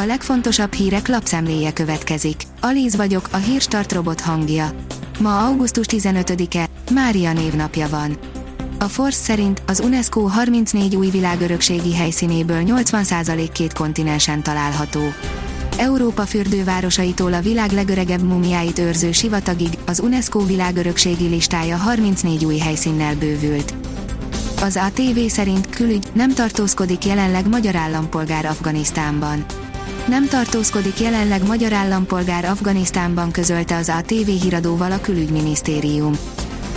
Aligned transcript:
A 0.00 0.04
legfontosabb 0.04 0.72
hírek 0.72 1.08
lapszemléje 1.08 1.72
következik. 1.72 2.42
Alíz 2.60 2.96
vagyok, 2.96 3.28
a 3.30 3.36
hírstart 3.36 3.92
robot 3.92 4.20
hangja. 4.20 4.70
Ma 5.20 5.46
augusztus 5.46 5.86
15-e, 5.88 6.66
Mária 6.92 7.32
névnapja 7.32 7.88
van. 7.88 8.18
A 8.78 8.84
Force 8.84 9.22
szerint 9.22 9.62
az 9.66 9.80
UNESCO 9.80 10.20
34 10.20 10.96
új 10.96 11.10
világörökségi 11.10 11.94
helyszínéből 11.94 12.62
80% 12.66 13.48
két 13.52 13.72
kontinensen 13.72 14.42
található. 14.42 15.00
Európa 15.78 16.22
fürdővárosaitól 16.22 17.32
a 17.32 17.40
világ 17.40 17.70
legöregebb 17.70 18.22
mumiáit 18.22 18.78
őrző 18.78 19.12
sivatagig, 19.12 19.78
az 19.86 20.00
UNESCO 20.00 20.46
világörökségi 20.46 21.26
listája 21.26 21.76
34 21.76 22.44
új 22.44 22.58
helyszínnel 22.58 23.16
bővült. 23.16 23.74
Az 24.62 24.76
ATV 24.76 25.18
szerint 25.26 25.70
külügy 25.70 26.06
nem 26.12 26.34
tartózkodik 26.34 27.04
jelenleg 27.04 27.48
magyar 27.48 27.76
állampolgár 27.76 28.44
Afganisztánban. 28.44 29.44
Nem 30.08 30.28
tartózkodik 30.28 31.00
jelenleg 31.00 31.46
magyar 31.46 31.72
állampolgár 31.72 32.44
Afganisztánban 32.44 33.30
közölte 33.30 33.76
az 33.76 33.88
ATV 33.88 34.28
híradóval 34.42 34.92
a 34.92 35.00
külügyminisztérium. 35.00 36.18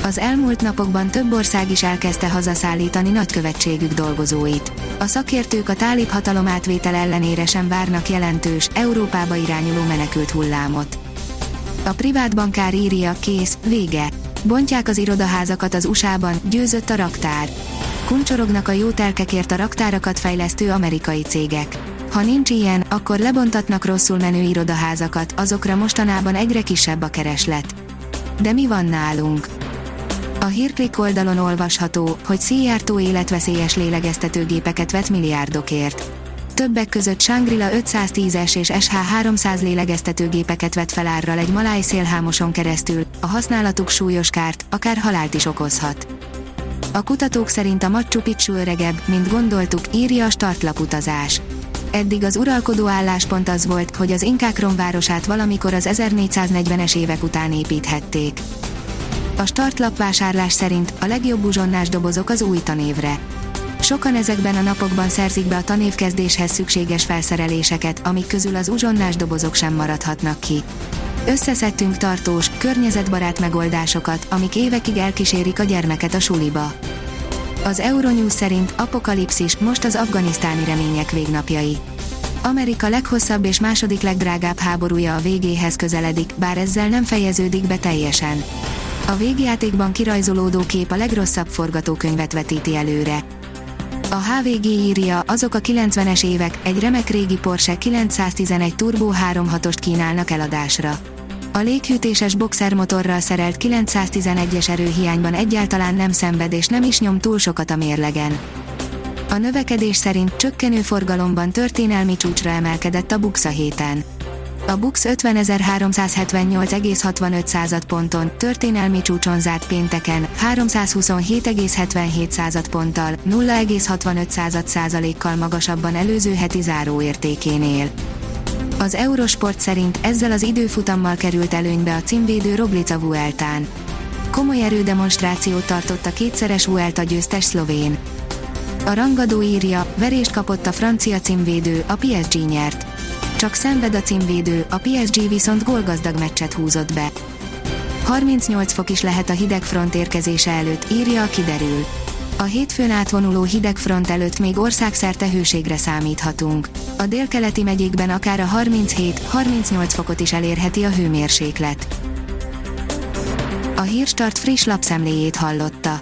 Az 0.04 0.18
elmúlt 0.18 0.62
napokban 0.62 1.08
több 1.08 1.34
ország 1.34 1.72
is 1.72 1.84
elkezdte 1.84 2.30
hazaszállítani 2.30 3.10
nagykövetségük 3.10 3.94
dolgozóit. 3.94 4.72
A 5.00 5.06
szakértők 5.06 5.70
a 5.70 5.74
tálib 5.74 6.10
hatalom 6.10 6.48
átvétel 6.48 6.96
ellenére 6.96 7.46
sem 7.46 7.68
várnak 7.68 8.10
jelentős, 8.10 8.70
Európába 8.74 9.36
irányuló 9.36 9.84
menekült 9.88 10.32
hullámot. 10.32 10.98
A 11.84 11.92
privát 11.92 12.36
bankár 12.36 12.74
írja, 12.74 13.16
kész, 13.20 13.58
vége. 13.68 14.10
Bontják 14.44 14.88
az 14.88 14.98
irodaházakat 14.98 15.74
az 15.74 15.86
USA-ban, 15.86 16.36
győzött 16.50 16.90
a 16.90 16.96
raktár. 16.96 17.50
Kuncsorognak 18.06 18.68
a 18.68 18.72
jó 18.72 18.90
telkekért 18.90 19.52
a 19.52 19.56
raktárakat 19.56 20.20
fejlesztő 20.20 20.70
amerikai 20.70 21.22
cégek. 21.22 21.91
Ha 22.12 22.22
nincs 22.22 22.50
ilyen, 22.50 22.82
akkor 22.90 23.20
lebontatnak 23.20 23.86
rosszul 23.86 24.18
menő 24.18 24.42
irodaházakat, 24.42 25.34
azokra 25.38 25.76
mostanában 25.76 26.36
egyre 26.36 26.62
kisebb 26.62 27.02
a 27.02 27.08
kereslet. 27.08 27.76
De 28.42 28.52
mi 28.52 28.68
van 28.68 28.86
nálunk? 28.86 29.48
A 30.40 30.46
hírklik 30.46 31.00
oldalon 31.00 31.38
olvasható, 31.38 32.18
hogy 32.26 32.40
széjjártó 32.40 33.00
életveszélyes 33.00 33.76
lélegeztetőgépeket 33.76 34.92
vet 34.92 35.10
milliárdokért. 35.10 36.12
Többek 36.54 36.90
között 36.90 37.22
Shangri-La 37.22 37.70
510-es 37.70 38.58
és 38.58 38.72
SH300 38.74 39.62
lélegeztetőgépeket 39.62 40.76
vett 40.76 40.92
fel 40.92 41.08
árral 41.08 41.38
egy 41.38 41.52
maláj 41.52 41.82
szélhámoson 41.82 42.52
keresztül, 42.52 43.06
a 43.20 43.26
használatuk 43.26 43.90
súlyos 43.90 44.30
kárt, 44.30 44.66
akár 44.70 44.98
halált 44.98 45.34
is 45.34 45.46
okozhat. 45.46 46.08
A 46.94 47.02
kutatók 47.02 47.48
szerint 47.48 47.84
a 47.84 47.90
Machu 47.90 48.22
Picchu 48.22 48.54
öregebb, 48.54 49.02
mint 49.06 49.30
gondoltuk, 49.30 49.82
írja 49.94 50.26
a 50.26 50.30
startlaputazás. 50.30 51.42
Eddig 51.92 52.24
az 52.24 52.36
uralkodó 52.36 52.88
álláspont 52.88 53.50
az 53.50 53.66
volt, 53.66 53.96
hogy 53.96 54.12
az 54.12 54.22
inkák 54.22 54.60
romvárosát 54.60 55.26
valamikor 55.26 55.74
az 55.74 55.88
1440-es 55.92 56.96
évek 56.96 57.24
után 57.24 57.52
építhették. 57.52 58.40
A 59.38 59.46
startlap 59.46 59.98
vásárlás 59.98 60.54
szerint 60.54 60.94
a 61.02 61.06
legjobb 61.06 61.44
uzsonnás 61.44 61.90
dobozok 61.90 62.30
az 62.30 62.42
új 62.42 62.58
tanévre. 62.64 63.20
Sokan 63.80 64.16
ezekben 64.16 64.56
a 64.56 64.62
napokban 64.62 65.10
szerzik 65.10 65.46
be 65.46 65.58
a 65.58 65.64
tanévkezdéshez 65.64 66.52
szükséges 66.52 67.06
felszereléseket, 67.06 68.02
amik 68.08 68.28
közül 68.28 68.56
az 68.56 68.70
uzsonnás 68.70 69.16
dobozok 69.16 69.56
sem 69.56 69.74
maradhatnak 69.74 70.40
ki. 70.40 70.64
Összeszedtünk 71.28 71.98
tartós, 71.98 72.50
környezetbarát 72.58 73.40
megoldásokat, 73.40 74.28
amik 74.30 74.56
évekig 74.56 74.98
elkísérik 74.98 75.60
a 75.60 75.64
gyermeket 75.64 76.14
a 76.14 76.20
suliba. 76.20 76.74
Az 77.64 77.80
Euronews 77.80 78.32
szerint 78.32 78.74
apokalipszis 78.78 79.58
most 79.58 79.84
az 79.84 79.96
afganisztáni 79.96 80.66
remények 80.66 81.12
végnapjai. 81.12 81.78
Amerika 82.44 82.90
leghosszabb 82.90 83.46
és 83.46 83.60
második 83.60 84.02
legdrágább 84.02 84.60
háborúja 84.60 85.16
a 85.16 85.20
végéhez 85.20 85.76
közeledik, 85.76 86.34
bár 86.36 86.58
ezzel 86.58 86.88
nem 86.88 87.04
fejeződik 87.04 87.68
be 87.68 87.78
teljesen. 87.78 88.44
A 89.08 89.16
végjátékban 89.16 89.92
kirajzolódó 89.92 90.66
kép 90.66 90.92
a 90.92 90.96
legrosszabb 90.96 91.48
forgatókönyvet 91.48 92.34
vetíti 92.34 92.76
előre. 92.76 93.24
A 94.10 94.16
HVG 94.16 94.66
írja, 94.66 95.24
azok 95.26 95.54
a 95.54 95.60
90-es 95.60 96.26
évek, 96.26 96.60
egy 96.64 96.80
remek 96.80 97.10
régi 97.10 97.38
Porsche 97.38 97.78
911 97.78 98.76
Turbo 98.76 99.12
3.6-ost 99.34 99.78
kínálnak 99.80 100.32
eladásra. 100.32 101.00
A 101.54 101.60
léghűtéses 101.60 102.36
boxermotorral 102.36 103.20
szerelt 103.20 103.56
911-es 103.60 104.70
erőhiányban 104.70 105.34
egyáltalán 105.34 105.96
nem 105.96 106.12
szenved 106.12 106.54
és 106.54 106.68
nem 106.68 106.84
is 106.84 107.00
nyom 107.00 107.20
túl 107.20 107.38
sokat 107.38 107.72
a 107.72 107.76
mérlegen. 107.76 108.40
A 109.30 109.38
növekedés 109.38 109.96
szerint 109.96 110.36
csökkenő 110.36 110.82
forgalomban 110.82 111.52
történelmi 111.52 112.18
csúcsra 112.18 112.50
emelkedett 112.50 113.12
a 113.12 113.18
Buxa 113.18 113.50
héten. 113.50 114.04
A 114.68 114.76
Bux 114.76 115.06
50.378,65 115.08 117.82
ponton, 117.88 118.32
történelmi 118.38 119.02
csúcson 119.02 119.40
zárt 119.40 119.68
pénteken, 119.68 120.28
327,77 120.54 122.64
ponttal, 122.72 123.14
0,65 123.30 124.66
százalékkal 124.66 125.36
magasabban 125.36 125.96
előző 125.96 126.34
heti 126.34 126.62
záróértékénél. 126.62 127.90
Az 128.82 128.96
Eurosport 128.96 129.60
szerint 129.60 130.00
ezzel 130.02 130.32
az 130.32 130.44
időfutammal 130.44 131.16
került 131.16 131.54
előnybe 131.54 131.96
a 131.96 132.02
címvédő 132.02 132.56
Roglica 132.56 133.00
Vueltán. 133.00 133.68
Komoly 134.32 134.62
erődemonstrációt 134.64 135.66
tartott 135.66 136.06
a 136.06 136.14
kétszeres 136.14 136.66
Vuelta 136.66 137.04
győztes 137.04 137.44
szlovén. 137.44 137.98
A 138.86 138.94
rangadó 138.94 139.42
írja, 139.42 139.86
verést 139.98 140.32
kapott 140.32 140.66
a 140.66 140.72
francia 140.72 141.20
címvédő, 141.20 141.84
a 141.88 141.96
PSG 141.96 142.46
nyert 142.50 142.86
csak 143.38 143.54
szenved 143.54 143.96
a 143.96 144.02
címvédő, 144.02 144.66
a 144.70 144.78
PSG 144.78 145.30
viszont 145.30 145.64
gólgazdag 145.64 146.20
meccset 146.20 146.54
húzott 146.54 146.94
be. 146.94 147.12
38 148.04 148.74
fok 148.74 148.90
is 148.90 149.02
lehet 149.02 149.30
a 149.30 149.34
hideg 149.34 149.62
front 149.62 149.96
érkezése 149.96 150.52
előtt, 150.52 150.92
írja 150.92 151.24
a 151.24 151.30
kiderül. 151.30 151.86
A 152.42 152.44
hétfőn 152.44 152.92
átvonuló 152.92 153.44
hideg 153.44 153.78
front 153.78 154.10
előtt 154.10 154.40
még 154.40 154.58
országszerte 154.58 155.30
hőségre 155.30 155.78
számíthatunk. 155.78 156.70
A 156.98 157.06
délkeleti 157.06 157.64
megyékben 157.64 158.10
akár 158.10 158.40
a 158.40 158.48
37-38 158.56 159.86
fokot 159.88 160.20
is 160.20 160.34
elérheti 160.34 160.84
a 160.84 160.90
hőmérséklet. 160.90 161.88
A 163.76 163.82
Hírstart 163.82 164.38
friss 164.38 164.64
lapszemléjét 164.64 165.36
hallotta. 165.36 166.02